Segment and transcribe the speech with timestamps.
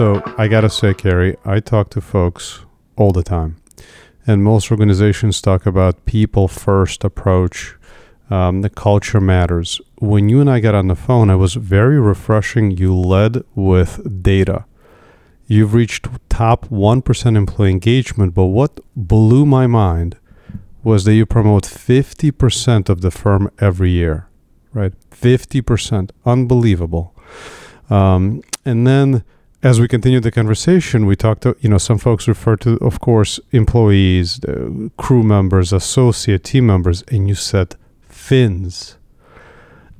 [0.00, 2.60] So I gotta say, Kerry, I talk to folks
[2.96, 3.56] all the time,
[4.26, 7.76] and most organizations talk about people first approach.
[8.30, 9.78] Um, the culture matters.
[9.98, 12.70] When you and I got on the phone, it was very refreshing.
[12.70, 14.64] You led with data.
[15.46, 20.16] You've reached top 1% employee engagement, but what blew my mind
[20.82, 24.30] was that you promote 50% of the firm every year,
[24.72, 24.94] right?
[25.10, 26.10] 50%.
[26.24, 27.14] Unbelievable.
[27.90, 29.24] Um, and then
[29.62, 33.00] as we continue the conversation, we talked to, you know, some folks refer to, of
[33.00, 37.76] course, employees, uh, crew members, associate team members, and you said
[38.08, 38.96] Finns.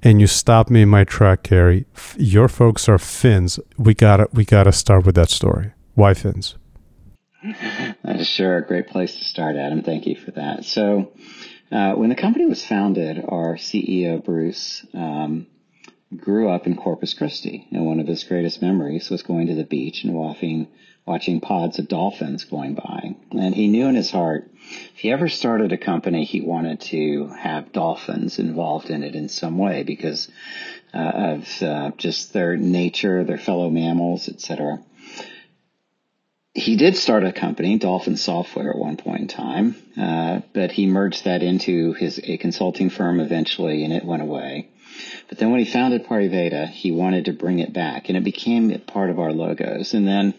[0.02, 1.84] And you stopped me in my track, Kerry.
[1.94, 3.60] F- your folks are Finns.
[3.76, 5.72] We gotta, we gotta start with that story.
[5.94, 6.56] Why Finns?
[7.42, 9.82] That is sure a great place to start, Adam.
[9.82, 10.64] Thank you for that.
[10.64, 11.12] So,
[11.70, 15.46] uh, when the company was founded, our CEO Bruce um,
[16.16, 19.64] grew up in Corpus Christi, and one of his greatest memories was going to the
[19.64, 20.68] beach and watching
[21.06, 23.14] watching pods of dolphins going by.
[23.32, 24.48] And he knew in his heart,
[24.94, 29.28] if he ever started a company, he wanted to have dolphins involved in it in
[29.28, 30.30] some way because
[30.94, 34.80] uh, of uh, just their nature, their fellow mammals, etc.
[36.54, 40.86] He did start a company, Dolphin Software, at one point in time, uh, but he
[40.86, 44.68] merged that into his a consulting firm eventually, and it went away.
[45.28, 48.76] But then when he founded Pariveda, he wanted to bring it back and it became
[48.80, 49.94] part of our logos.
[49.94, 50.34] And then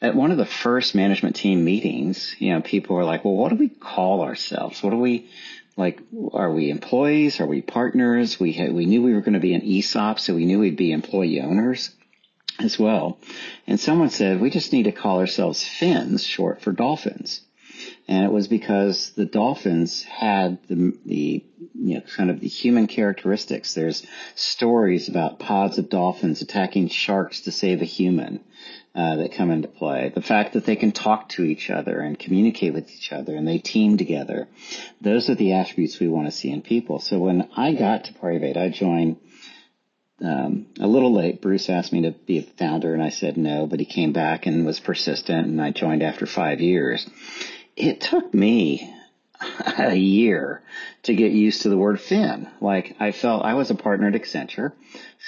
[0.00, 3.50] at one of the first management team meetings, you know, people were like, well, what
[3.50, 4.82] do we call ourselves?
[4.82, 5.28] What do we,
[5.76, 6.00] like,
[6.32, 7.40] are we employees?
[7.40, 8.38] Are we partners?
[8.40, 10.76] We had, we knew we were going to be an ESOP, so we knew we'd
[10.76, 11.90] be employee owners
[12.58, 13.18] as well.
[13.66, 17.42] And someone said, we just need to call ourselves Finns, short for dolphins
[18.08, 22.86] and it was because the dolphins had the, the you know kind of the human
[22.86, 23.74] characteristics.
[23.74, 28.40] There's stories about pods of dolphins attacking sharks to save a human
[28.94, 30.10] uh, that come into play.
[30.12, 33.46] The fact that they can talk to each other and communicate with each other and
[33.46, 34.48] they team together.
[35.00, 36.98] Those are the attributes we want to see in people.
[36.98, 39.16] So when I got to Pariveda, I joined.
[40.22, 41.40] Um, a little late.
[41.40, 43.66] Bruce asked me to be a founder, and I said no.
[43.66, 47.08] But he came back and was persistent, and I joined after five years
[47.76, 48.94] it took me
[49.78, 50.62] a year
[51.02, 52.48] to get used to the word Finn.
[52.60, 54.72] Like I felt I was a partner at Accenture,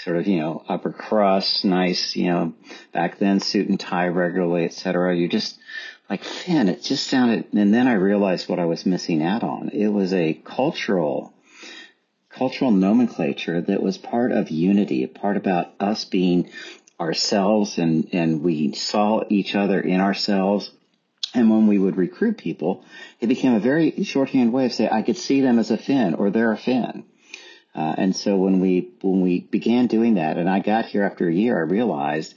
[0.04, 2.54] sort of, you know, upper crust, nice, you know,
[2.92, 5.16] back then suit and tie regularly, etc.
[5.16, 5.58] You just
[6.10, 9.70] like Finn, it just sounded, and then I realized what I was missing out on.
[9.70, 11.32] It was a cultural,
[12.28, 16.50] cultural nomenclature that was part of unity, a part about us being
[17.00, 20.70] ourselves and, and we saw each other in ourselves
[21.34, 22.84] and when we would recruit people,
[23.20, 26.15] it became a very shorthand way of saying, I could see them as a Finn
[26.15, 27.04] or they're a Finn.
[27.75, 31.26] Uh, and so when we, when we began doing that and I got here after
[31.26, 32.34] a year, I realized,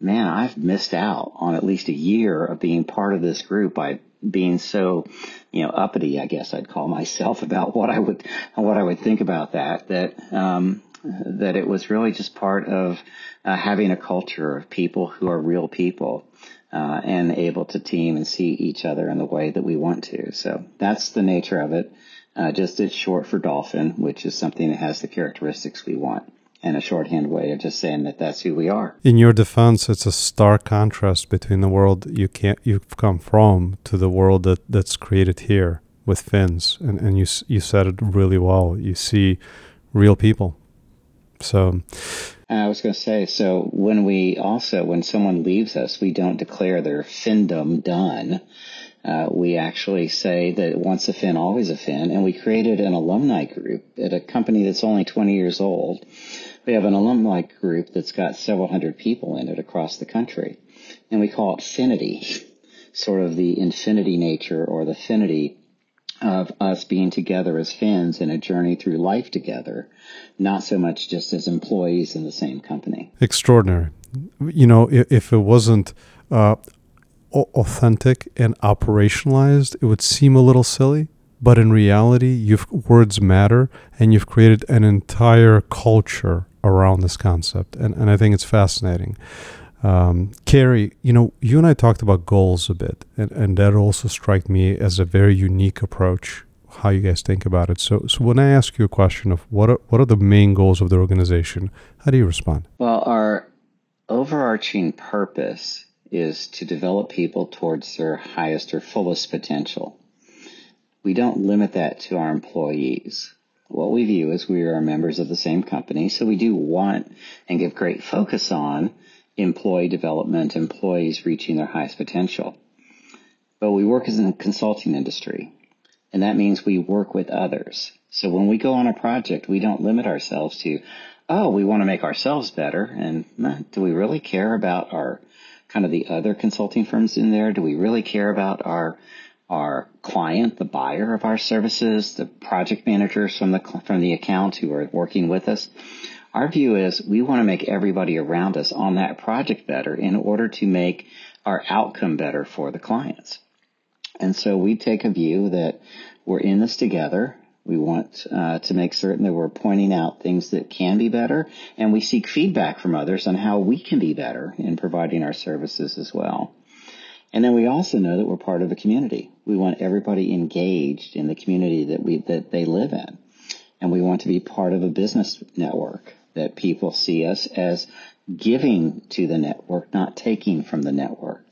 [0.00, 3.74] man, I've missed out on at least a year of being part of this group
[3.74, 5.06] by being so,
[5.50, 8.24] you know, uppity, I guess I'd call myself about what I would,
[8.54, 13.00] what I would think about that, that, um, that it was really just part of
[13.44, 16.24] uh, having a culture of people who are real people
[16.72, 20.04] uh, and able to team and see each other in the way that we want
[20.04, 20.32] to.
[20.32, 21.92] So that's the nature of it.
[22.36, 26.32] Uh, just it's short for dolphin, which is something that has the characteristics we want.
[26.60, 28.96] And a shorthand way of just saying that that's who we are.
[29.04, 33.78] In your defense, it's a stark contrast between the world you can't you've come from
[33.84, 37.94] to the world that, that's created here with fins, and and you you said it
[38.00, 38.76] really well.
[38.76, 39.38] You see
[39.92, 40.56] real people.
[41.40, 41.82] So
[42.50, 46.38] I was going to say, so when we also, when someone leaves us, we don't
[46.38, 48.40] declare their findom done.
[49.04, 52.94] Uh, we actually say that once a fin, always a fin, and we created an
[52.94, 56.04] alumni group at a company that's only 20 years old.
[56.66, 60.58] We have an alumni group that's got several hundred people in it across the country,
[61.10, 62.26] and we call it Finity,
[62.92, 65.58] sort of the infinity nature or the finity
[66.20, 69.88] of us being together as fins in a journey through life together,
[70.38, 73.12] not so much just as employees in the same company.
[73.20, 73.88] Extraordinary.
[74.40, 75.92] You know, if, it wasn't
[76.30, 76.56] uh,
[77.32, 81.08] authentic and operationalized, it would seem a little silly.
[81.40, 87.76] But in reality, you've words matter, and you've created an entire culture around this concept,
[87.76, 89.16] and and I think it's fascinating.
[89.84, 93.74] Um, Kerry, you know, you and I talked about goals a bit, and, and that
[93.74, 96.44] also struck me as a very unique approach.
[96.70, 97.80] How you guys think about it?
[97.80, 100.54] So, so when I ask you a question of what are what are the main
[100.54, 102.68] goals of the organization, how do you respond?
[102.78, 103.48] Well, our
[104.08, 109.98] overarching purpose is to develop people towards their highest or fullest potential.
[111.02, 113.34] We don't limit that to our employees.
[113.68, 117.14] What we view is we are members of the same company, so we do want
[117.48, 118.90] and give great focus on
[119.36, 122.56] employee development, employees reaching their highest potential.
[123.60, 125.52] But we work as in a consulting industry,
[126.12, 127.92] and that means we work with others.
[128.10, 130.80] So when we go on a project, we don't limit ourselves to,
[131.28, 132.84] oh, we want to make ourselves better.
[132.84, 133.24] And
[133.72, 135.20] do we really care about our
[135.68, 137.52] kind of the other consulting firms in there?
[137.52, 138.98] Do we really care about our
[139.50, 144.56] our client, the buyer of our services, the project managers from the from the account
[144.56, 145.68] who are working with us?
[146.34, 150.16] Our view is we want to make everybody around us on that project better in
[150.16, 151.06] order to make
[151.44, 153.38] our outcome better for the clients.
[154.20, 155.80] And so we take a view that
[156.24, 157.36] we're in this together.
[157.64, 161.48] We want uh, to make certain that we're pointing out things that can be better,
[161.76, 165.34] and we seek feedback from others on how we can be better in providing our
[165.34, 166.54] services as well.
[167.32, 169.30] And then we also know that we're part of a community.
[169.44, 173.18] We want everybody engaged in the community that we that they live in,
[173.80, 177.86] and we want to be part of a business network that people see us as
[178.34, 181.44] giving to the network, not taking from the network.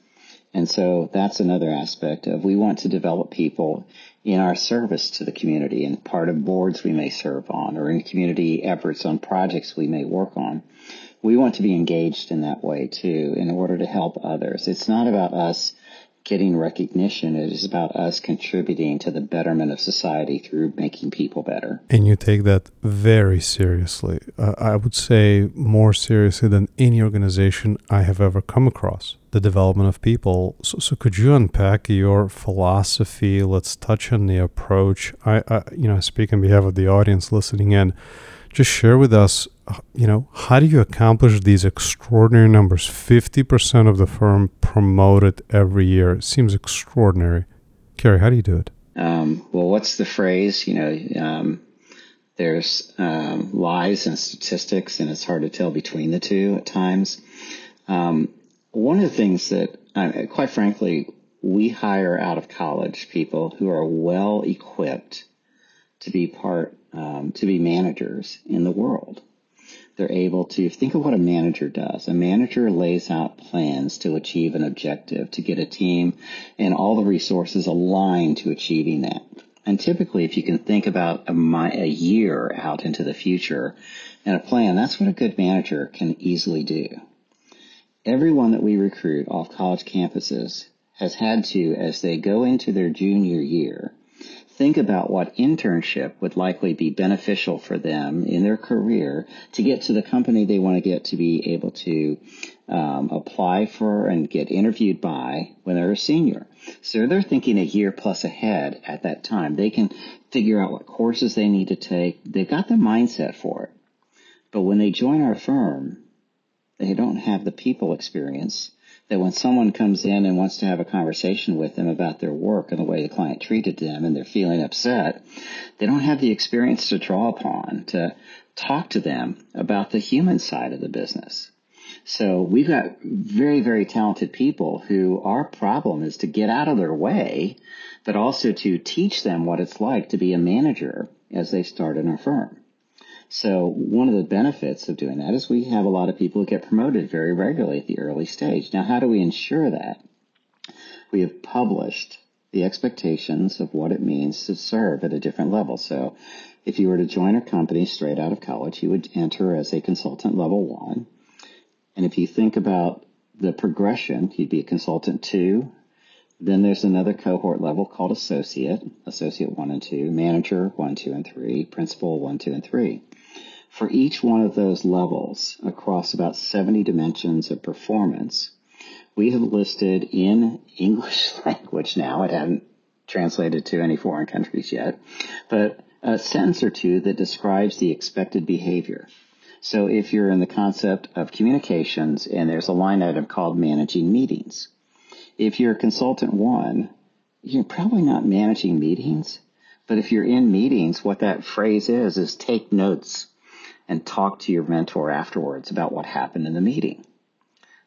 [0.57, 3.87] And so that's another aspect of we want to develop people
[4.25, 7.91] in our service to the community and part of boards we may serve on or
[7.91, 10.63] in community efforts on projects we may work on.
[11.21, 14.67] We want to be engaged in that way too in order to help others.
[14.67, 15.75] It's not about us
[16.27, 17.37] getting recognition.
[17.37, 21.81] It is about us contributing to the betterment of society through making people better.
[21.89, 24.19] And you take that very seriously.
[24.37, 29.17] Uh, I would say more seriously than any organization I have ever come across.
[29.31, 30.57] The development of people.
[30.63, 33.43] So, so could you unpack your philosophy?
[33.43, 35.15] Let's touch on the approach.
[35.25, 37.95] I, I, you know, I speak on behalf of the audience listening in.
[38.53, 39.47] Just share with us
[39.95, 42.87] you know, how do you accomplish these extraordinary numbers?
[42.89, 46.13] 50% of the firm promoted every year.
[46.13, 47.45] It seems extraordinary.
[47.97, 48.71] Kerry, how do you do it?
[48.95, 50.67] Um, well, what's the phrase?
[50.67, 51.63] You know, um,
[52.37, 57.21] there's um, lies and statistics, and it's hard to tell between the two at times.
[57.89, 58.29] Um,
[58.71, 59.79] one of the things that,
[60.31, 61.09] quite frankly,
[61.43, 65.25] we hire out of college people who are well equipped
[66.01, 69.23] to be part, um, to be managers in the world
[69.97, 72.07] they're able to think of what a manager does.
[72.07, 76.15] A manager lays out plans to achieve an objective, to get a team
[76.59, 79.23] and all the resources aligned to achieving that.
[79.65, 83.75] And typically, if you can think about a, a year out into the future
[84.25, 86.89] and a plan, that's what a good manager can easily do.
[88.05, 92.91] Everyone that we recruit off college campuses has had to, as they go into their
[92.91, 93.93] junior year,
[94.57, 99.83] think about what internship would likely be beneficial for them in their career to get
[99.83, 102.17] to the company they want to get to be able to
[102.69, 106.47] um, apply for and get interviewed by when they're a senior.
[106.81, 109.57] So they're thinking a year plus ahead at that time.
[109.57, 109.91] They can
[110.31, 112.21] figure out what courses they need to take.
[112.25, 113.71] They've got the mindset for it.
[114.53, 115.99] But when they join our firm,
[116.79, 118.71] they don't have the people experience
[119.09, 122.33] that when someone comes in and wants to have a conversation with them about their
[122.33, 125.25] work and the way the client treated them and they're feeling upset,
[125.79, 128.15] they don't have the experience to draw upon to
[128.57, 131.51] talk to them about the human side of the business.
[132.05, 136.77] So we've got very, very talented people who our problem is to get out of
[136.77, 137.57] their way,
[138.05, 141.97] but also to teach them what it's like to be a manager as they start
[141.97, 142.57] in our firm.
[143.29, 146.43] So one of the benefits of doing that is we have a lot of people
[146.43, 148.73] who get promoted very regularly at the early stage.
[148.73, 150.01] Now, how do we ensure that?
[151.11, 152.19] We have published
[152.53, 155.77] the expectations of what it means to serve at a different level.
[155.77, 156.17] So
[156.65, 159.73] if you were to join a company straight out of college, you would enter as
[159.73, 161.07] a consultant level one.
[161.97, 163.05] And if you think about
[163.39, 165.73] the progression, you'd be a consultant two.
[166.41, 171.27] Then there's another cohort level called associate, associate one and two, manager one, two, and
[171.27, 173.03] three, principal one, two, and three.
[173.77, 178.53] For each one of those levels across about 70 dimensions of performance,
[179.15, 182.63] we have listed in English language now, it hadn't
[183.07, 184.99] translated to any foreign countries yet,
[185.51, 189.09] but a sentence or two that describes the expected behavior.
[189.61, 194.11] So if you're in the concept of communications and there's a line item called managing
[194.11, 194.69] meetings,
[195.37, 196.89] if you're a consultant one,
[197.43, 199.39] you're probably not managing meetings,
[199.87, 203.27] but if you're in meetings, what that phrase is, is take notes
[203.89, 207.05] and talk to your mentor afterwards about what happened in the meeting.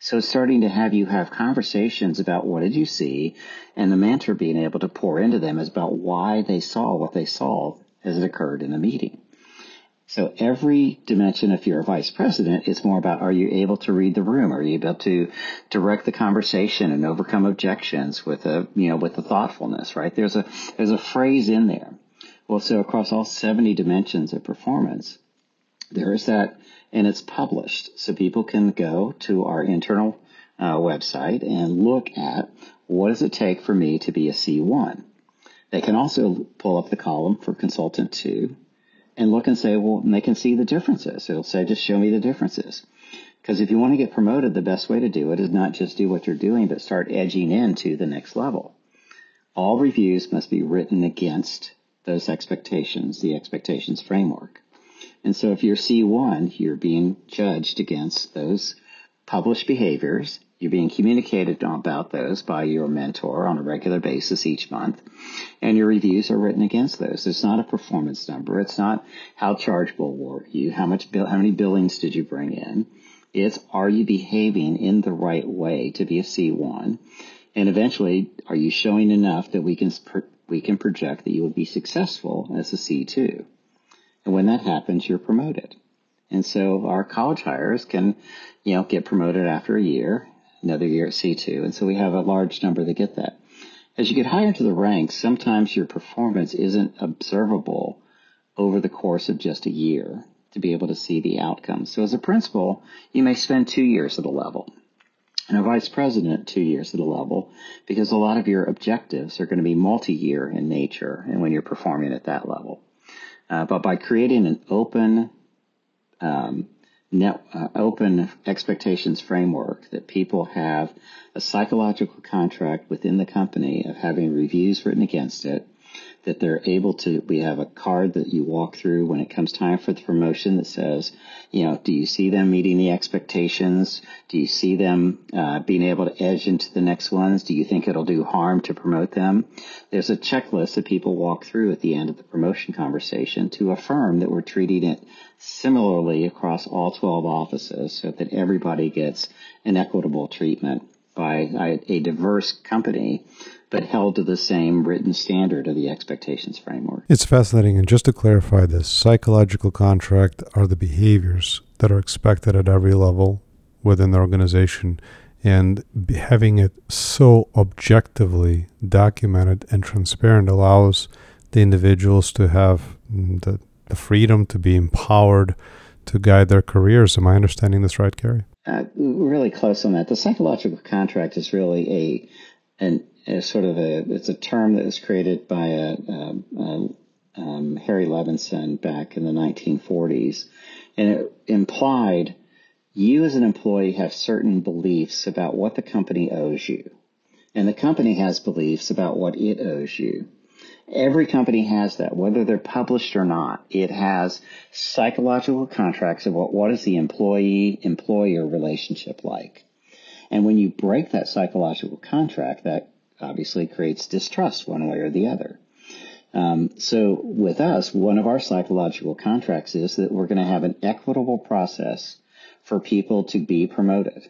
[0.01, 3.35] So starting to have you have conversations about what did you see
[3.75, 7.13] and the mentor being able to pour into them is about why they saw what
[7.13, 9.21] they saw as it occurred in the meeting.
[10.07, 13.93] So every dimension, if you're a vice president, it's more about are you able to
[13.93, 14.51] read the room?
[14.53, 15.31] Are you able to
[15.69, 20.15] direct the conversation and overcome objections with a, you know, with the thoughtfulness, right?
[20.15, 20.45] There's a,
[20.77, 21.93] there's a phrase in there.
[22.47, 25.19] Well, so across all 70 dimensions of performance,
[25.91, 26.59] There is that,
[26.91, 30.19] and it's published, so people can go to our internal
[30.59, 32.49] uh, website and look at
[32.85, 35.03] what does it take for me to be a C1.
[35.71, 38.55] They can also pull up the column for consultant two
[39.17, 41.29] and look and say, well, and they can see the differences.
[41.29, 42.85] It'll say, just show me the differences.
[43.41, 45.73] Because if you want to get promoted, the best way to do it is not
[45.73, 48.75] just do what you're doing, but start edging into the next level.
[49.55, 51.71] All reviews must be written against
[52.05, 54.61] those expectations, the expectations framework.
[55.23, 58.75] And so if you're C1, you're being judged against those
[59.25, 60.39] published behaviors.
[60.59, 65.01] You're being communicated about those by your mentor on a regular basis each month.
[65.61, 67.27] And your reviews are written against those.
[67.27, 68.59] It's not a performance number.
[68.59, 70.71] It's not how chargeable were you?
[70.71, 72.87] How much, bill, how many billings did you bring in?
[73.33, 76.97] It's are you behaving in the right way to be a C1?
[77.55, 79.91] And eventually, are you showing enough that we can,
[80.47, 83.45] we can project that you will be successful as a C2?
[84.29, 85.75] And when that happens, you're promoted.
[86.29, 88.15] And so our college hires can,
[88.63, 90.27] you know, get promoted after a year,
[90.61, 91.63] another year at C2.
[91.63, 93.39] And so we have a large number that get that.
[93.97, 98.03] As you get higher into the ranks, sometimes your performance isn't observable
[98.55, 101.89] over the course of just a year to be able to see the outcomes.
[101.91, 104.71] So as a principal, you may spend two years at a level
[105.47, 107.51] and a vice president two years at a level
[107.87, 111.51] because a lot of your objectives are going to be multi-year in nature and when
[111.51, 112.83] you're performing at that level.
[113.49, 115.29] Uh, but by creating an open,
[116.21, 116.67] um,
[117.11, 120.93] net, uh, open expectations framework that people have
[121.33, 125.67] a psychological contract within the company of having reviews written against it,
[126.25, 129.51] that they're able to, we have a card that you walk through when it comes
[129.51, 131.11] time for the promotion that says,
[131.51, 134.01] you know, do you see them meeting the expectations?
[134.27, 137.43] Do you see them uh, being able to edge into the next ones?
[137.43, 139.45] Do you think it'll do harm to promote them?
[139.91, 143.71] There's a checklist that people walk through at the end of the promotion conversation to
[143.71, 145.01] affirm that we're treating it
[145.37, 149.29] similarly across all 12 offices so that everybody gets
[149.63, 150.83] an equitable treatment
[151.15, 153.25] by a diverse company
[153.69, 157.03] but held to the same written standard of the expectations framework.
[157.07, 157.77] It's fascinating.
[157.77, 162.93] And just to clarify this, psychological contract are the behaviors that are expected at every
[162.93, 163.41] level
[163.83, 164.99] within the organization.
[165.43, 171.07] And having it so objectively documented and transparent allows
[171.51, 175.55] the individuals to have the, the freedom to be empowered
[176.05, 177.17] to guide their careers.
[177.17, 178.43] Am I understanding this right, Kerry?
[178.65, 180.09] Uh, really close on that.
[180.09, 182.29] The psychological contract is really a
[182.81, 186.89] an is sort of a it's a term that was created by a, a, a
[187.35, 190.45] um, Harry Levinson back in the 1940s,
[190.97, 192.35] and it implied
[192.93, 196.89] you as an employee have certain beliefs about what the company owes you,
[197.55, 200.27] and the company has beliefs about what it owes you.
[200.91, 203.63] Every company has that, whether they're published or not.
[203.69, 209.63] It has psychological contracts of what, what is the employee employer relationship like.
[210.31, 212.89] And when you break that psychological contract, that
[213.21, 215.59] obviously creates distrust one way or the other.
[216.33, 220.63] Um, so with us, one of our psychological contracts is that we're going to have
[220.63, 222.17] an equitable process
[222.63, 224.29] for people to be promoted.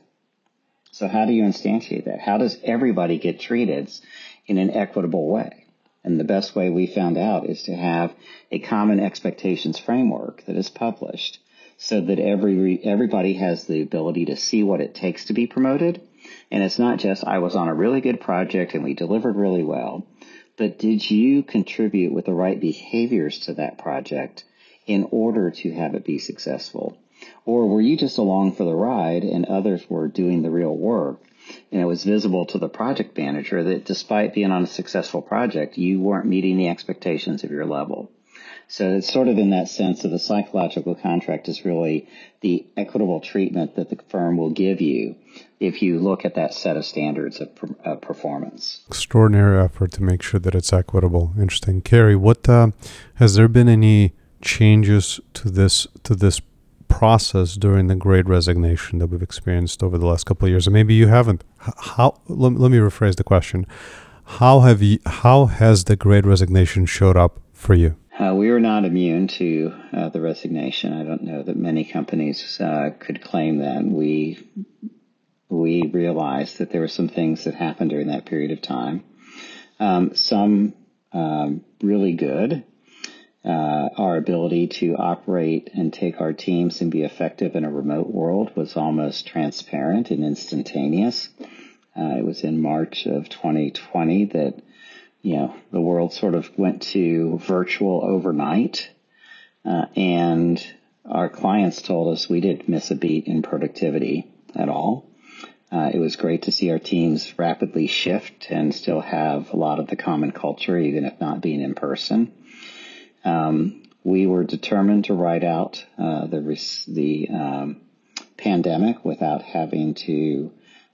[0.92, 2.20] So how do you instantiate that?
[2.20, 3.92] How does everybody get treated
[4.48, 5.66] in an equitable way?
[6.04, 8.14] And the best way we found out is to have
[8.52, 11.40] a common expectations framework that is published
[11.78, 16.02] so that every everybody has the ability to see what it takes to be promoted.
[16.52, 19.64] And it's not just I was on a really good project and we delivered really
[19.64, 20.06] well,
[20.58, 24.44] but did you contribute with the right behaviors to that project
[24.86, 26.98] in order to have it be successful?
[27.46, 31.22] Or were you just along for the ride and others were doing the real work?
[31.72, 35.78] And it was visible to the project manager that despite being on a successful project,
[35.78, 38.12] you weren't meeting the expectations of your level.
[38.72, 42.08] So it's sort of in that sense of a psychological contract is really
[42.42, 45.16] the equitable treatment that the firm will give you
[45.60, 47.50] if you look at that set of standards of,
[47.84, 48.82] of performance.
[48.88, 51.34] Extraordinary effort to make sure that it's equitable.
[51.36, 52.16] Interesting, Kerry.
[52.16, 52.70] What uh,
[53.16, 56.40] has there been any changes to this to this
[56.88, 60.74] process during the great resignation that we've experienced over the last couple of years and
[60.74, 63.68] maybe you haven't how let, let me rephrase the question
[64.24, 68.60] how have you how has the great resignation showed up for you uh, we were
[68.60, 70.94] not immune to uh, the resignation.
[70.94, 73.84] I don't know that many companies uh, could claim that.
[73.84, 74.46] We
[75.48, 79.04] we realized that there were some things that happened during that period of time.
[79.80, 80.74] Um, some
[81.14, 82.66] um, really good.
[83.44, 88.08] Uh, our ability to operate and take our teams and be effective in a remote
[88.08, 91.30] world was almost transparent and instantaneous.
[91.98, 94.62] Uh, it was in March of 2020 that
[95.22, 98.90] you know, the world sort of went to virtual overnight.
[99.66, 100.66] Uh, and
[101.06, 105.10] our clients told us we didn't miss a beat in productivity at all.
[105.72, 109.80] Uh, it was great to see our teams rapidly shift and still have a lot
[109.80, 112.32] of the common culture, even if not being in person.
[113.24, 116.40] Um, we were determined to ride out uh, the
[116.88, 117.82] the um,
[118.38, 120.52] pandemic without having to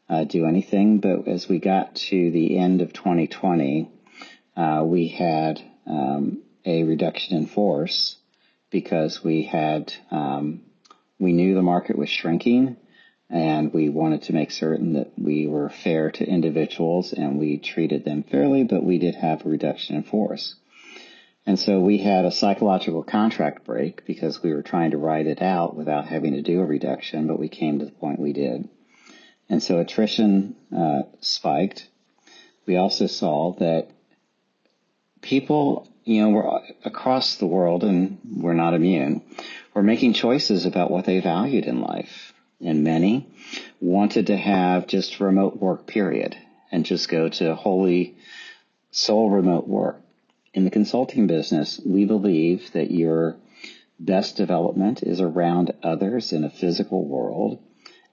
[0.10, 1.00] uh, do anything.
[1.00, 3.90] But as we got to the end of 2020,
[4.56, 8.18] uh, we had um, a reduction in force
[8.72, 10.62] because we had um,
[11.20, 12.78] we knew the market was shrinking
[13.30, 18.06] and we wanted to make certain that we were fair to individuals and we treated
[18.06, 20.56] them fairly, but we did have a reduction in force.
[21.48, 25.42] And so we had a psychological contract break because we were trying to ride it
[25.42, 28.68] out without having to do a reduction, but we came to the point we did.
[29.48, 31.88] And so attrition uh, spiked.
[32.66, 33.90] We also saw that
[35.26, 39.22] people, you know, were across the world, and we're not immune,
[39.74, 42.34] were making choices about what they valued in life.
[42.62, 43.28] And many
[43.82, 46.38] wanted to have just remote work, period,
[46.72, 48.16] and just go to wholly
[48.92, 50.00] sole remote work.
[50.54, 53.36] In the consulting business, we believe that your
[54.00, 57.60] best development is around others in a physical world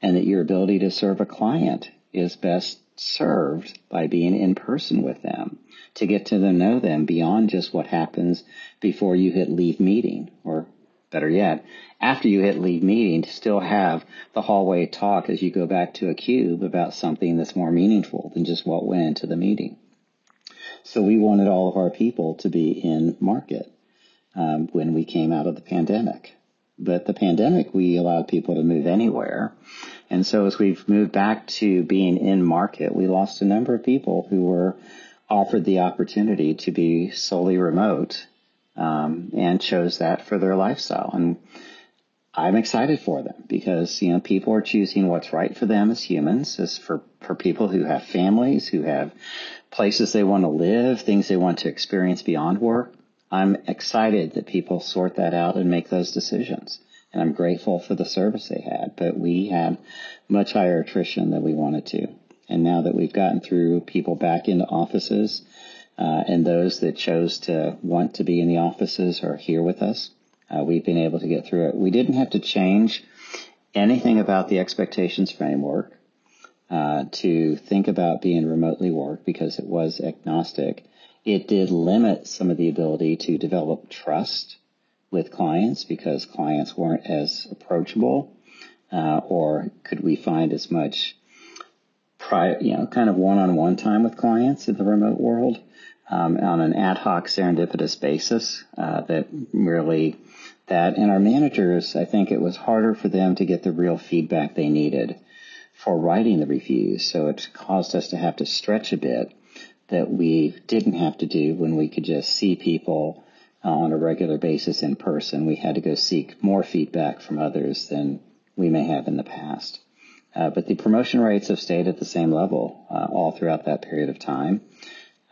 [0.01, 5.03] and that your ability to serve a client is best served by being in person
[5.03, 5.59] with them
[5.95, 8.45] to get to know them beyond just what happens
[8.81, 10.67] before you hit leave meeting or
[11.11, 11.65] better yet
[12.01, 15.95] after you hit leave meeting to still have the hallway talk as you go back
[15.95, 19.77] to a cube about something that's more meaningful than just what went into the meeting
[20.85, 23.71] so we wanted all of our people to be in market
[24.35, 26.35] um, when we came out of the pandemic
[26.83, 29.53] but the pandemic, we allowed people to move anywhere.
[30.13, 33.83] And so as we've moved back to being in market, we lost a number of
[33.83, 34.77] people who were
[35.31, 38.27] offered the opportunity to be solely remote
[38.77, 41.11] um, and chose that for their lifestyle.
[41.15, 41.39] And
[42.35, 46.03] I'm excited for them because, you know, people are choosing what's right for them as
[46.03, 49.13] humans, as for, for people who have families, who have
[49.71, 52.93] places they want to live, things they want to experience beyond work.
[53.31, 56.81] I'm excited that people sort that out and make those decisions.
[57.13, 59.79] And I'm grateful for the service they had, but we had
[60.29, 62.09] much higher attrition than we wanted to.
[62.49, 65.43] And now that we've gotten through people back into offices,
[65.99, 69.83] uh, and those that chose to want to be in the offices are here with
[69.83, 70.11] us,
[70.51, 71.75] uh, we've been able to get through it.
[71.75, 73.05] We didn't have to change
[73.75, 75.93] anything about the expectations framework
[76.71, 80.85] uh, to think about being remotely work because it was agnostic.
[81.25, 84.57] It did limit some of the ability to develop trust
[85.13, 88.35] with clients because clients weren't as approachable,
[88.91, 91.17] uh, or could we find as much,
[92.33, 95.61] you know, kind of one-on-one time with clients in the remote world
[96.11, 100.17] um, on an ad hoc serendipitous basis uh, that really
[100.67, 100.97] that?
[100.97, 104.55] And our managers, I think it was harder for them to get the real feedback
[104.55, 105.21] they needed
[105.75, 109.33] for writing the reviews, so it caused us to have to stretch a bit
[109.89, 113.22] that we didn't have to do when we could just see people
[113.65, 115.47] on a regular basis in person.
[115.47, 118.21] We had to go seek more feedback from others than
[118.57, 119.81] we may have in the past.
[120.35, 123.83] Uh, but the promotion rates have stayed at the same level uh, all throughout that
[123.83, 124.63] period of time.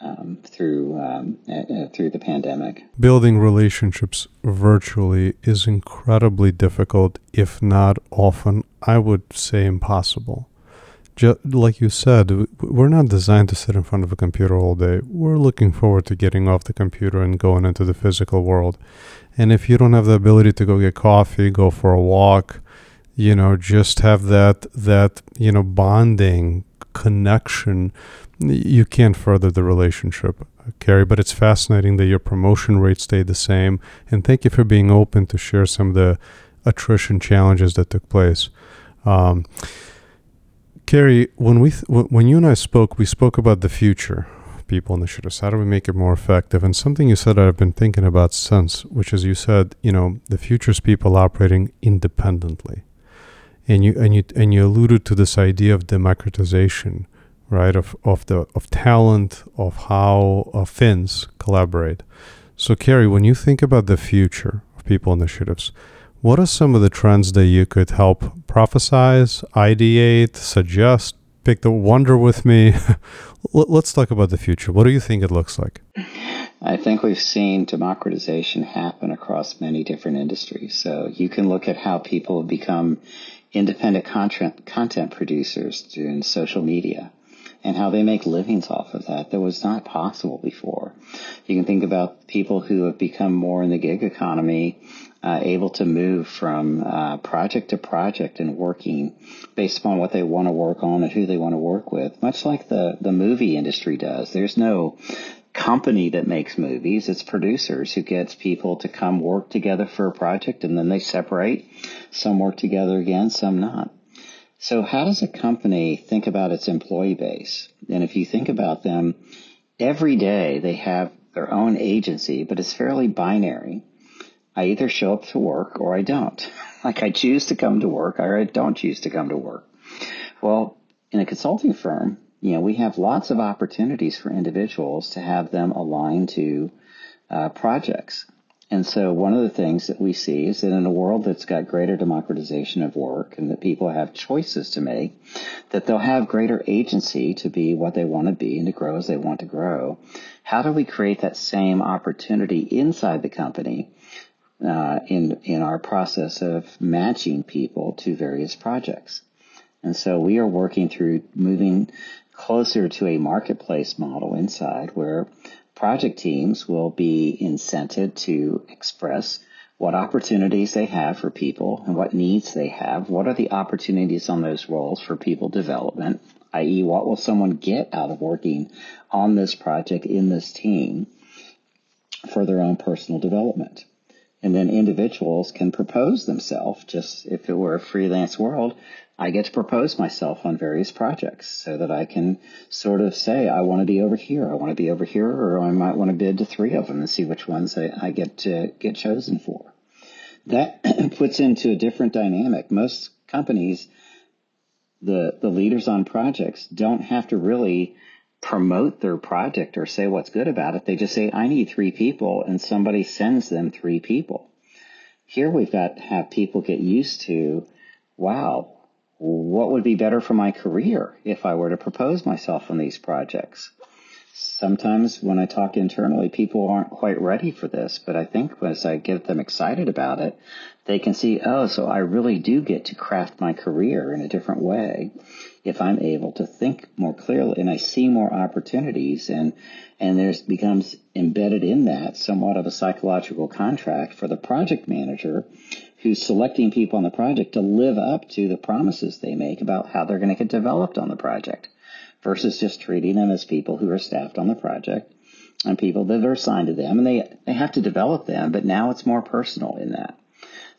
[0.03, 2.85] Um, through um, uh, through the pandemic.
[2.99, 10.50] Building relationships virtually is incredibly difficult, if not often, I would say impossible
[11.45, 15.01] like you said, we're not designed to sit in front of a computer all day.
[15.07, 18.79] We're looking forward to getting off the computer and going into the physical world.
[19.37, 22.61] And if you don't have the ability to go get coffee, go for a walk,
[23.15, 27.93] you know, just have that that you know bonding connection,
[28.39, 30.47] you can't further the relationship,
[30.79, 31.05] Kerry.
[31.05, 33.79] But it's fascinating that your promotion rate stayed the same.
[34.11, 36.19] And thank you for being open to share some of the
[36.65, 38.49] attrition challenges that took place.
[39.05, 39.45] Um,
[40.91, 44.27] Kerry, when we th- when you and I spoke, we spoke about the future
[44.67, 45.39] people initiatives.
[45.39, 46.65] How do we make it more effective?
[46.65, 50.19] And something you said I've been thinking about since, which is you said, you know,
[50.29, 52.83] the future's people operating independently,
[53.69, 57.07] and you and you and you alluded to this idea of democratization,
[57.49, 57.77] right?
[57.77, 62.03] Of of the of talent, of how uh, Finns collaborate.
[62.57, 65.71] So, Kerry, when you think about the future of people initiatives,
[66.21, 71.71] what are some of the trends that you could help prophesize, ideate, suggest, pick the
[71.71, 72.75] wonder with me?
[73.53, 74.71] Let's talk about the future.
[74.71, 75.81] What do you think it looks like?
[76.63, 80.77] I think we've seen democratization happen across many different industries.
[80.77, 82.99] So you can look at how people have become
[83.53, 87.11] independent content content producers doing social media
[87.65, 90.93] and how they make livings off of that that was not possible before.
[91.47, 94.79] You can think about people who have become more in the gig economy
[95.23, 99.15] uh, able to move from uh, project to project and working
[99.55, 102.23] based upon what they want to work on and who they want to work with,
[102.23, 104.33] much like the, the movie industry does.
[104.33, 104.97] There's no
[105.53, 107.09] company that makes movies.
[107.09, 111.01] It's producers who gets people to come work together for a project and then they
[111.01, 111.67] separate.
[112.11, 113.91] Some work together again, some not.
[114.59, 117.69] So how does a company think about its employee base?
[117.89, 119.15] And if you think about them,
[119.79, 123.83] every day they have their own agency, but it's fairly binary.
[124.57, 126.51] I either show up to work or I don't.
[126.83, 129.69] Like I choose to come to work or I don't choose to come to work.
[130.41, 130.79] Well,
[131.11, 135.51] in a consulting firm, you know, we have lots of opportunities for individuals to have
[135.51, 136.71] them aligned to
[137.29, 138.25] uh, projects.
[138.71, 141.45] And so one of the things that we see is that in a world that's
[141.45, 145.21] got greater democratization of work and that people have choices to make,
[145.71, 148.97] that they'll have greater agency to be what they want to be and to grow
[148.97, 149.99] as they want to grow.
[150.45, 153.91] How do we create that same opportunity inside the company
[154.65, 159.23] uh, in in our process of matching people to various projects?
[159.83, 161.91] And so we are working through moving
[162.33, 165.27] closer to a marketplace model inside where
[165.75, 169.41] project teams will be incented to express
[169.79, 173.09] what opportunities they have for people and what needs they have.
[173.09, 176.21] What are the opportunities on those roles for people development,
[176.53, 178.71] i.e., what will someone get out of working
[179.11, 181.07] on this project in this team
[182.31, 183.87] for their own personal development?
[184.43, 188.75] And then individuals can propose themselves, just if it were a freelance world,
[189.19, 192.39] I get to propose myself on various projects so that I can
[192.71, 195.29] sort of say, I want to be over here, I want to be over here,
[195.29, 197.93] or I might want to bid to three of them and see which ones I,
[198.01, 199.75] I get to get chosen for.
[200.47, 200.83] That
[201.19, 202.71] puts into a different dynamic.
[202.71, 203.89] Most companies,
[205.03, 207.97] the, the leaders on projects don't have to really
[208.41, 210.87] promote their project or say what's good about it.
[210.87, 214.49] They just say, I need three people, and somebody sends them three people.
[215.27, 217.67] Here we've got to have people get used to,
[218.17, 218.73] wow,
[219.19, 222.99] what would be better for my career if I were to propose myself on these
[222.99, 223.71] projects?
[224.33, 228.87] Sometimes when I talk internally, people aren't quite ready for this, but I think as
[228.87, 230.39] I get them excited about it,
[230.91, 234.29] they can see, oh, so I really do get to craft my career in a
[234.29, 235.13] different way
[235.63, 239.53] if I'm able to think more clearly and I see more opportunities and,
[240.01, 245.45] and there's becomes embedded in that somewhat of a psychological contract for the project manager
[245.99, 249.91] who's selecting people on the project to live up to the promises they make about
[249.91, 251.69] how they're going to get developed on the project
[252.25, 255.13] versus just treating them as people who are staffed on the project
[255.65, 258.65] and people that are assigned to them and they, they have to develop them, but
[258.65, 260.20] now it's more personal in that.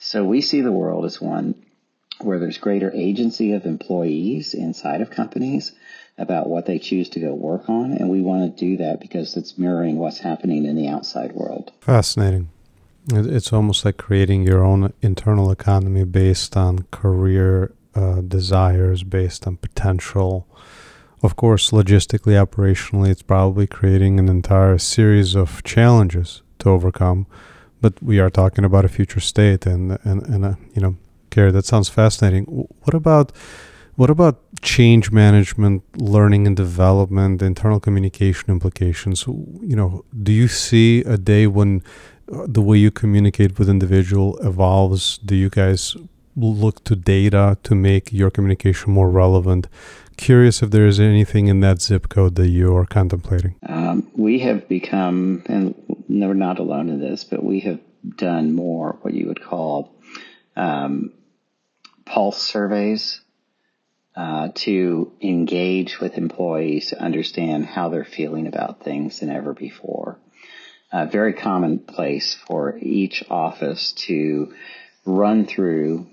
[0.04, 1.54] So we see the world as one
[2.22, 5.74] where there's greater agency of employees inside of companies
[6.18, 7.94] about what they choose to go work on.
[7.94, 11.72] And we want to do that because it's mirroring what's happening in the outside world.
[11.82, 12.50] Fascinating.
[13.14, 19.58] It's almost like creating your own internal economy based on career uh, desires, based on
[19.58, 20.48] potential.
[21.22, 27.28] Of course, logistically, operationally, it's probably creating an entire series of challenges to overcome.
[27.82, 30.96] But we are talking about a future state, and and and uh, you know,
[31.32, 32.46] Kerry, that sounds fascinating.
[32.46, 33.32] What about
[33.96, 39.26] what about change management, learning and development, internal communication implications?
[39.28, 41.84] You know, do you see a day when
[42.28, 45.18] the way you communicate with individual evolves?
[45.20, 45.96] Do you guys
[46.36, 49.68] look to data to make your communication more relevant?
[50.22, 53.56] Curious if there is anything in that zip code that you are contemplating.
[53.68, 55.74] Um, we have become, and
[56.08, 57.80] we're not alone in this, but we have
[58.18, 59.96] done more what you would call
[60.56, 61.12] um,
[62.06, 63.22] pulse surveys
[64.16, 70.20] uh, to engage with employees to understand how they're feeling about things than ever before
[70.92, 74.54] uh, very commonplace for each office to
[75.06, 76.08] run through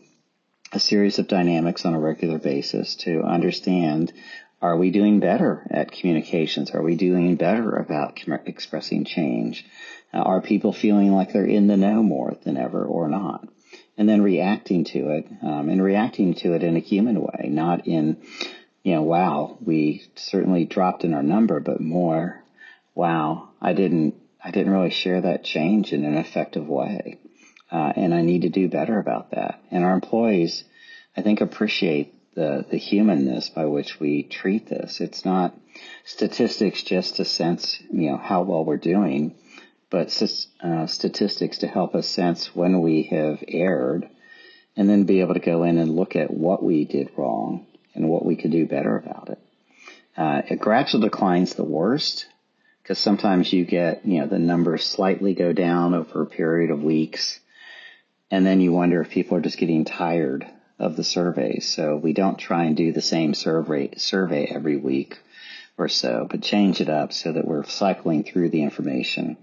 [0.72, 4.12] a series of dynamics on a regular basis to understand
[4.61, 6.72] are we doing better at communications?
[6.72, 9.64] Are we doing better about expressing change?
[10.12, 13.46] Uh, are people feeling like they're in the know more than ever or not?
[13.96, 17.87] And then reacting to it, um, and reacting to it in a human way, not
[17.87, 18.16] in,
[18.83, 22.42] you know, wow, we certainly dropped in our number, but more,
[22.94, 27.18] wow, I didn't I didn't really share that change in an effective way.
[27.70, 29.62] Uh, and I need to do better about that.
[29.70, 30.64] And our employees,
[31.16, 35.00] I think, appreciate the, the humanness by which we treat this.
[35.00, 35.54] It's not
[36.04, 39.35] statistics just to sense, you know, how well we're doing,
[39.90, 40.09] but
[40.62, 44.09] uh, statistics to help us sense when we have erred
[44.76, 48.09] and then be able to go in and look at what we did wrong and
[48.09, 49.38] what we could do better about it.
[50.16, 52.26] Uh, a gradual decline's the worst
[52.83, 56.83] because sometimes you get, you know, the numbers slightly go down over a period of
[56.83, 57.40] weeks.
[58.31, 60.47] And then you wonder if people are just getting tired
[60.79, 61.69] of the surveys.
[61.69, 65.19] So we don't try and do the same survey, survey every week
[65.77, 69.37] or so, but change it up so that we're cycling through the information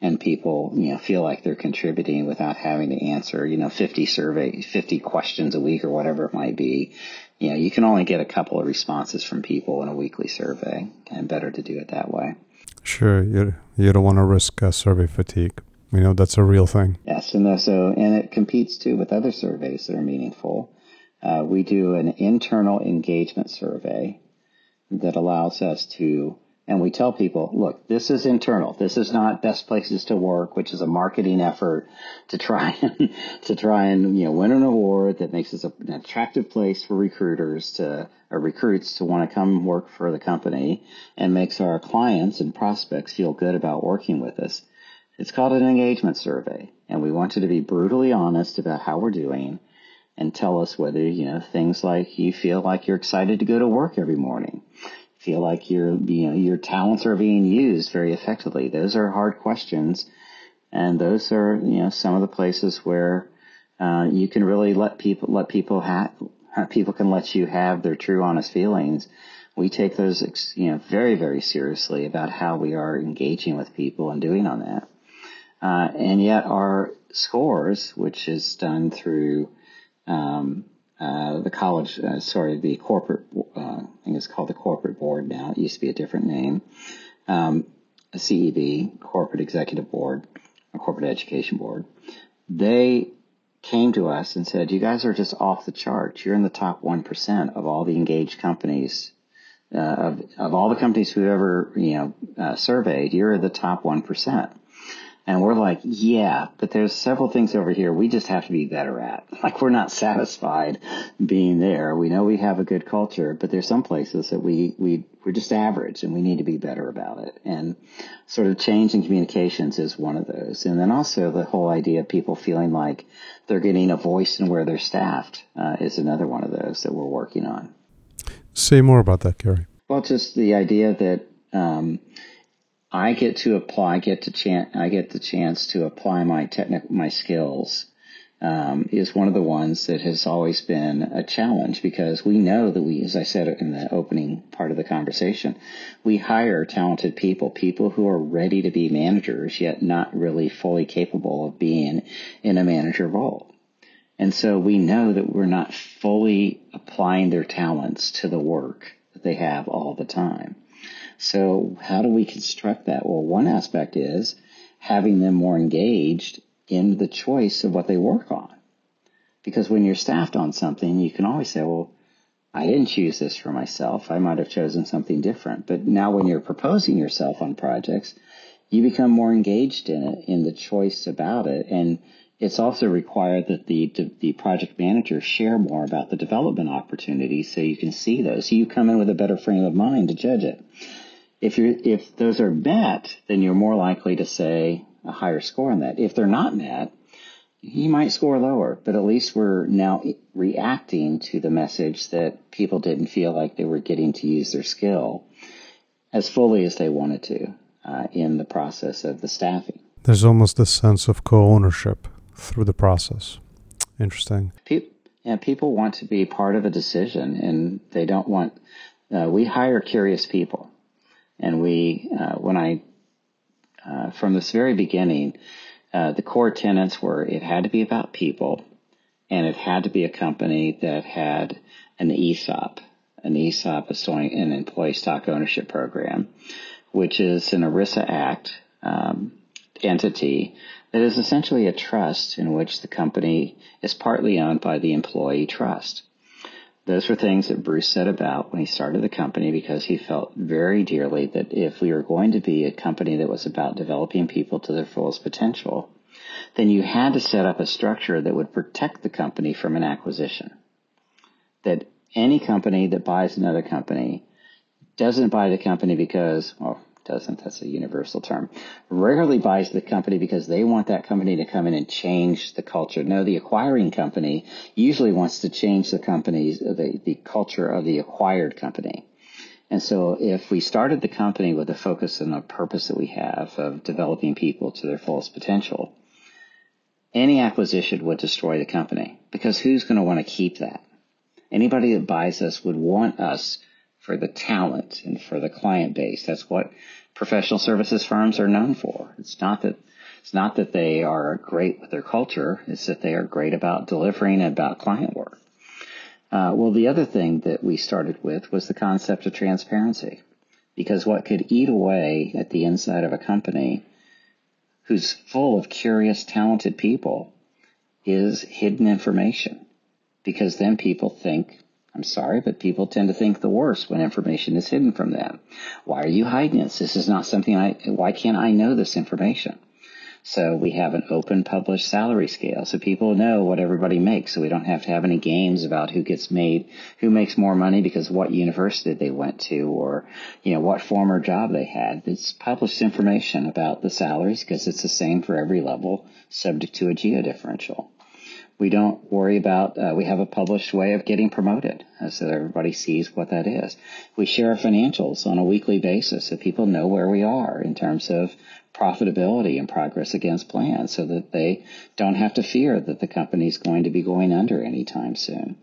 [0.00, 4.06] and people, you know, feel like they're contributing without having to answer, you know, 50
[4.06, 6.96] survey, 50 questions a week or whatever it might be.
[7.38, 10.26] You know, you can only get a couple of responses from people in a weekly
[10.26, 12.34] survey and better to do it that way.
[12.82, 13.22] Sure.
[13.22, 15.60] You, you don't want to risk uh, survey fatigue.
[15.92, 16.98] You know, that's a real thing.
[17.06, 17.34] Yes.
[17.34, 20.74] And so, and it competes too with other surveys that are meaningful.
[21.22, 24.20] Uh, we do an internal engagement survey
[24.90, 28.72] that allows us to and we tell people, look, this is internal.
[28.72, 31.88] This is not best places to work, which is a marketing effort
[32.28, 35.92] to try and to try and you know win an award that makes us an
[35.92, 40.86] attractive place for recruiters to or recruits to want to come work for the company
[41.16, 44.62] and makes our clients and prospects feel good about working with us.
[45.18, 48.98] It's called an engagement survey, and we want you to be brutally honest about how
[48.98, 49.60] we're doing
[50.16, 53.58] and tell us whether you know things like you feel like you're excited to go
[53.58, 54.62] to work every morning
[55.22, 58.68] feel like your you know your talents are being used very effectively?
[58.68, 60.06] Those are hard questions,
[60.72, 63.28] and those are you know some of the places where
[63.78, 66.10] uh, you can really let people let people have
[66.70, 69.08] people can let you have their true honest feelings.
[69.56, 74.10] We take those you know very very seriously about how we are engaging with people
[74.10, 74.88] and doing on that.
[75.62, 79.48] Uh, and yet our scores, which is done through
[80.08, 80.64] um,
[80.98, 85.28] uh, the college, uh, sorry, the corporate, uh, I think it's called the corporate board
[85.28, 85.52] now.
[85.52, 86.62] It used to be a different name.
[87.28, 87.66] Um,
[88.14, 90.26] CEB, Corporate Executive Board,
[90.74, 91.86] or Corporate Education Board.
[92.48, 93.08] They
[93.62, 96.24] came to us and said, "You guys are just off the charts.
[96.24, 99.12] You're in the top one percent of all the engaged companies."
[99.74, 104.02] Uh, of, of all the companies who ever you know surveyed, you're the top one
[104.02, 104.50] percent.
[105.26, 108.66] And we're like, yeah, but there's several things over here we just have to be
[108.66, 109.26] better at.
[109.42, 110.78] Like we're not satisfied
[111.24, 111.96] being there.
[111.96, 115.32] We know we have a good culture, but there's some places that we, we, we're
[115.32, 117.40] just average and we need to be better about it.
[117.44, 117.74] And
[118.26, 120.64] sort of change in communications is one of those.
[120.64, 123.04] And then also the whole idea of people feeling like
[123.48, 126.94] they're getting a voice in where they're staffed uh, is another one of those that
[126.94, 127.74] we're working on.
[128.54, 129.66] Say more about that, Kerry.
[129.88, 131.98] Well, just the idea that, um,
[132.92, 136.92] I get to apply, get to chance, I get the chance to apply my technical,
[136.92, 137.86] my skills,
[138.42, 142.70] um, is one of the ones that has always been a challenge because we know
[142.70, 145.56] that we, as I said in the opening part of the conversation,
[146.04, 150.84] we hire talented people, people who are ready to be managers, yet not really fully
[150.84, 152.02] capable of being
[152.42, 153.54] in a manager role.
[154.18, 159.22] And so we know that we're not fully applying their talents to the work that
[159.22, 160.56] they have all the time.
[161.22, 163.06] So how do we construct that?
[163.06, 164.34] Well, one aspect is
[164.80, 168.52] having them more engaged in the choice of what they work on.
[169.44, 171.92] Because when you're staffed on something, you can always say, well,
[172.52, 174.10] I didn't choose this for myself.
[174.10, 175.68] I might have chosen something different.
[175.68, 178.16] But now when you're proposing yourself on projects,
[178.68, 181.66] you become more engaged in it, in the choice about it.
[181.70, 182.00] And
[182.40, 187.60] it's also required that the, the project manager share more about the development opportunities so
[187.60, 188.48] you can see those.
[188.48, 190.60] So you come in with a better frame of mind to judge it.
[191.42, 195.72] If you if those are met, then you're more likely to say a higher score
[195.72, 195.98] on that.
[195.98, 196.92] If they're not met,
[197.60, 202.78] you might score lower, but at least we're now reacting to the message that people
[202.78, 205.24] didn't feel like they were getting to use their skill
[206.12, 209.80] as fully as they wanted to uh, in the process of the staffing.
[210.04, 213.38] There's almost a sense of co-ownership through the process.
[213.98, 214.52] Interesting.
[214.64, 214.90] People,
[215.24, 218.52] yeah, people want to be part of a decision, and they don't want.
[219.12, 220.71] Uh, we hire curious people.
[221.42, 222.82] And we, uh, when I,
[223.84, 225.36] uh, from this very beginning,
[225.92, 228.64] uh, the core tenets were it had to be about people
[229.28, 231.58] and it had to be a company that had
[231.98, 232.80] an ESOP.
[233.24, 236.28] An ESOP is an employee stock ownership program,
[236.92, 238.52] which is an ERISA Act
[238.82, 239.32] um,
[239.82, 240.54] entity
[240.92, 245.46] that is essentially a trust in which the company is partly owned by the employee
[245.46, 246.02] trust.
[246.84, 250.34] Those were things that Bruce said about when he started the company because he felt
[250.34, 254.26] very dearly that if we were going to be a company that was about developing
[254.26, 255.88] people to their fullest potential,
[256.56, 259.84] then you had to set up a structure that would protect the company from an
[259.84, 260.50] acquisition.
[261.64, 264.24] That any company that buys another company
[264.96, 268.48] doesn't buy the company because, well, doesn't, that's a universal term,
[268.88, 272.62] rarely buys the company because they want that company to come in and change the
[272.62, 273.02] culture.
[273.02, 277.98] No, the acquiring company usually wants to change the company's, the, the culture of the
[277.98, 279.06] acquired company.
[279.70, 283.06] And so if we started the company with a focus and a purpose that we
[283.06, 285.94] have of developing people to their fullest potential,
[287.14, 290.84] any acquisition would destroy the company because who's going to want to keep that?
[291.50, 293.58] Anybody that buys us would want us
[294.02, 296.26] for the talent and for the client base.
[296.26, 296.70] That's what
[297.14, 299.14] professional services firms are known for.
[299.18, 299.76] It's not that
[300.20, 302.60] it's not that they are great with their culture.
[302.68, 305.38] It's that they are great about delivering and about client work.
[306.30, 310.22] Uh, well, the other thing that we started with was the concept of transparency,
[310.76, 313.84] because what could eat away at the inside of a company
[314.84, 317.32] who's full of curious, talented people
[318.04, 319.66] is hidden information,
[320.24, 321.61] because then people think
[321.94, 325.40] I'm sorry, but people tend to think the worst when information is hidden from them.
[325.84, 326.78] Why are you hiding this?
[326.78, 329.58] This is not something I, why can't I know this information?
[330.24, 334.32] So we have an open published salary scale so people know what everybody makes.
[334.32, 337.56] So we don't have to have any games about who gets made, who makes more
[337.56, 340.06] money because what university they went to or,
[340.42, 342.04] you know, what former job they had.
[342.06, 346.88] It's published information about the salaries because it's the same for every level subject to
[346.88, 347.91] a geo differential
[348.62, 352.28] we don't worry about, uh, we have a published way of getting promoted uh, so
[352.28, 353.76] everybody sees what that is.
[354.14, 357.74] We share our financials on a weekly basis so people know where we are in
[357.74, 358.36] terms of
[358.74, 361.64] profitability and progress against plans so that they
[361.96, 365.56] don't have to fear that the company is going to be going under anytime soon.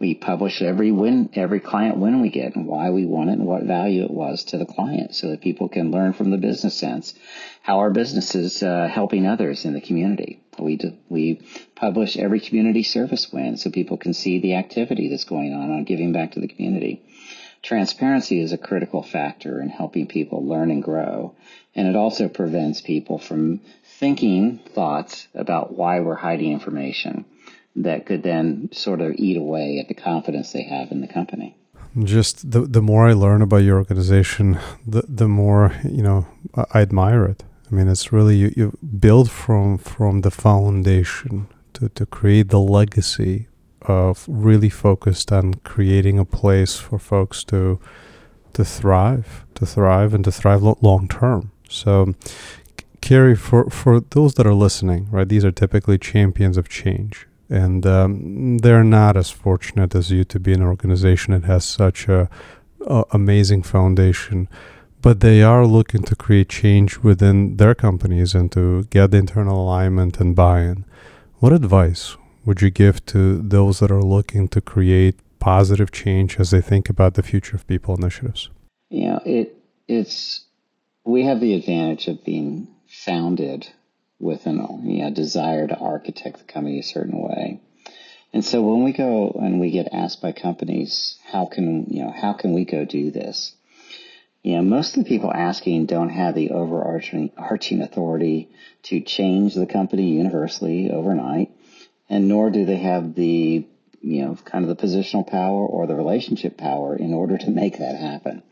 [0.00, 3.46] We publish every win, every client win we get and why we won it and
[3.46, 6.76] what value it was to the client so that people can learn from the business
[6.76, 7.14] sense
[7.62, 10.40] how our business is uh, helping others in the community.
[10.58, 11.42] We, do, we
[11.74, 15.84] publish every community service win so people can see the activity that's going on on
[15.84, 17.02] giving back to the community.
[17.66, 21.34] Transparency is a critical factor in helping people learn and grow.
[21.74, 23.60] And it also prevents people from
[23.98, 27.24] thinking thoughts about why we're hiding information
[27.74, 31.56] that could then sort of eat away at the confidence they have in the company.
[32.04, 36.24] Just the the more I learn about your organization, the the more you know
[36.72, 37.42] I admire it.
[37.68, 42.60] I mean, it's really you, you build from from the foundation to, to create the
[42.60, 43.48] legacy
[43.88, 47.80] of really focused on creating a place for folks to
[48.52, 51.50] to thrive, to thrive, and to thrive long term.
[51.68, 52.14] So,
[53.00, 57.86] Kerry, for for those that are listening, right, these are typically champions of change, and
[57.86, 62.28] um, they're not as fortunate as you to be an organization that has such a,
[62.86, 64.48] a amazing foundation
[65.06, 70.18] but they are looking to create change within their companies and to get internal alignment
[70.18, 70.84] and buy-in.
[71.38, 72.16] What advice
[72.46, 76.88] would you give to those that are looking to create positive change as they think
[76.88, 78.48] about the future of people initiatives?
[78.88, 79.56] You know, it
[79.88, 80.44] it's
[81.04, 83.68] we have the advantage of being founded
[84.18, 87.60] with an you know, desire to architect the company a certain way.
[88.32, 92.12] And so when we go and we get asked by companies, how can you know
[92.12, 93.54] how can we go do this?
[94.42, 98.50] You know, most of the people asking don't have the overarching arching authority
[98.84, 101.50] to change the company universally overnight,
[102.08, 103.66] and nor do they have the
[104.00, 107.78] you know kind of the positional power or the relationship power in order to make
[107.78, 108.42] that happen.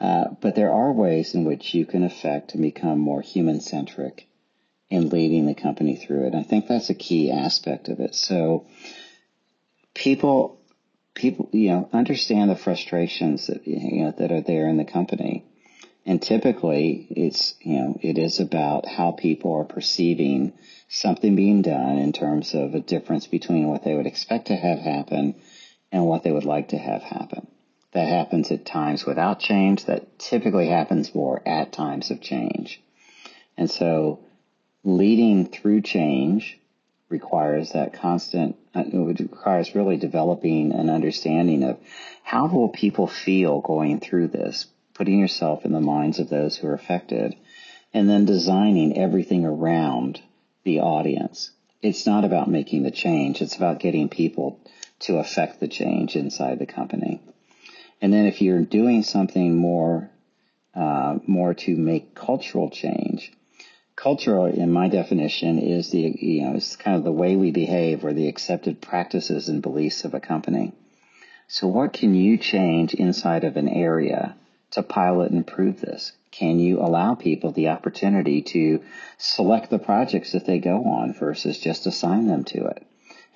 [0.00, 4.26] Uh, but there are ways in which you can affect and become more human centric
[4.90, 6.34] in leading the company through it.
[6.34, 8.14] I think that's a key aspect of it.
[8.14, 8.66] So
[9.94, 10.60] people
[11.14, 15.44] people, you know, understand the frustrations that, you know, that are there in the company.
[16.04, 20.52] And typically it's, you know, it is about how people are perceiving
[20.94, 24.78] something being done in terms of a difference between what they would expect to have
[24.78, 25.34] happen
[25.90, 27.46] and what they would like to have happen.
[27.92, 29.86] That happens at times without change.
[29.86, 32.80] That typically happens more at times of change.
[33.56, 34.20] And so
[34.84, 36.58] leading through change
[37.08, 41.78] requires that constant, uh, it requires really developing an understanding of
[42.22, 46.68] how will people feel going through this, putting yourself in the minds of those who
[46.68, 47.34] are affected,
[47.92, 50.20] and then designing everything around
[50.64, 51.50] the audience.
[51.82, 54.60] It's not about making the change, it's about getting people
[55.00, 57.20] to affect the change inside the company.
[58.00, 60.10] And then if you're doing something more,
[60.74, 63.32] uh, more to make cultural change,
[63.96, 68.04] Cultural, in my definition, is the you know it's kind of the way we behave
[68.04, 70.72] or the accepted practices and beliefs of a company.
[71.46, 74.34] So, what can you change inside of an area
[74.74, 76.12] to pilot and prove this?
[76.30, 78.82] Can you allow people the opportunity to
[79.18, 82.86] select the projects that they go on versus just assign them to it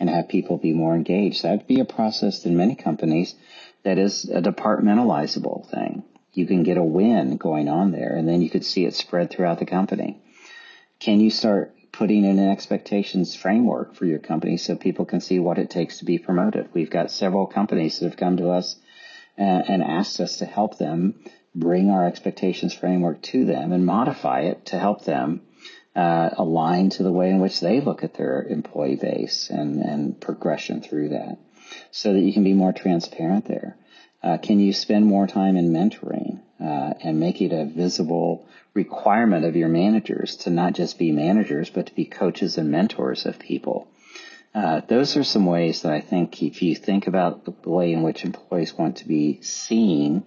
[0.01, 1.43] and have people be more engaged?
[1.43, 3.35] That'd be a process in many companies
[3.85, 6.05] that is a departmentalizable thing.
[6.33, 9.31] You can get a win going on there and then you could see it spread
[9.31, 10.21] throughout the company
[11.01, 15.39] can you start putting in an expectations framework for your company so people can see
[15.39, 16.69] what it takes to be promoted?
[16.75, 18.77] We've got several companies that have come to us
[19.39, 21.15] and, and asked us to help them
[21.55, 25.41] bring our expectations framework to them and modify it to help them
[25.97, 30.21] uh, aligned to the way in which they look at their employee base and, and
[30.21, 31.39] progression through that
[31.91, 33.77] so that you can be more transparent there.
[34.23, 39.45] Uh, can you spend more time in mentoring uh, and make it a visible requirement
[39.45, 43.39] of your managers to not just be managers, but to be coaches and mentors of
[43.39, 43.89] people?
[44.59, 48.03] Uh, those are some ways that I think if you think about the way in
[48.03, 50.25] which employees want to be seen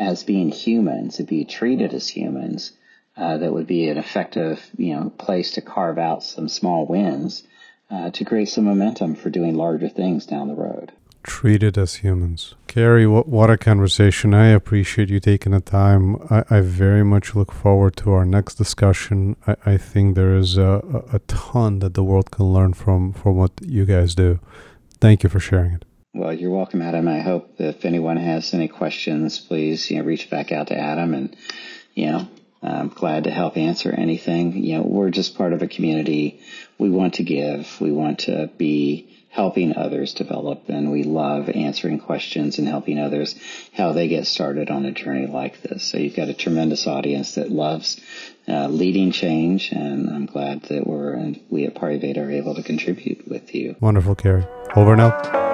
[0.00, 2.72] as being humans, to be treated as humans,
[3.16, 7.44] uh, that would be an effective, you know, place to carve out some small wins
[7.88, 10.90] uh, to create some momentum for doing larger things down the road
[11.22, 12.54] treated as humans.
[12.66, 14.34] Kerry, what, what a conversation.
[14.34, 16.16] I appreciate you taking the time.
[16.30, 19.36] I, I very much look forward to our next discussion.
[19.46, 23.36] I, I think there is a, a ton that the world can learn from, from
[23.36, 24.40] what you guys do.
[25.00, 25.84] Thank you for sharing it.
[26.14, 27.08] Well, you're welcome, Adam.
[27.08, 31.14] I hope if anyone has any questions, please you know reach back out to Adam,
[31.14, 31.34] and
[31.94, 32.28] you know
[32.62, 34.52] I'm glad to help answer anything.
[34.62, 36.40] You know, we're just part of a community.
[36.78, 37.80] We want to give.
[37.80, 43.34] We want to be helping others develop and we love answering questions and helping others
[43.72, 45.84] how they get started on a journey like this.
[45.84, 47.98] So you've got a tremendous audience that loves
[48.46, 53.26] uh, leading change and I'm glad that we're, we at Pariveda are able to contribute
[53.26, 53.74] with you.
[53.80, 54.46] Wonderful, Kerry.
[54.76, 55.51] Over and out.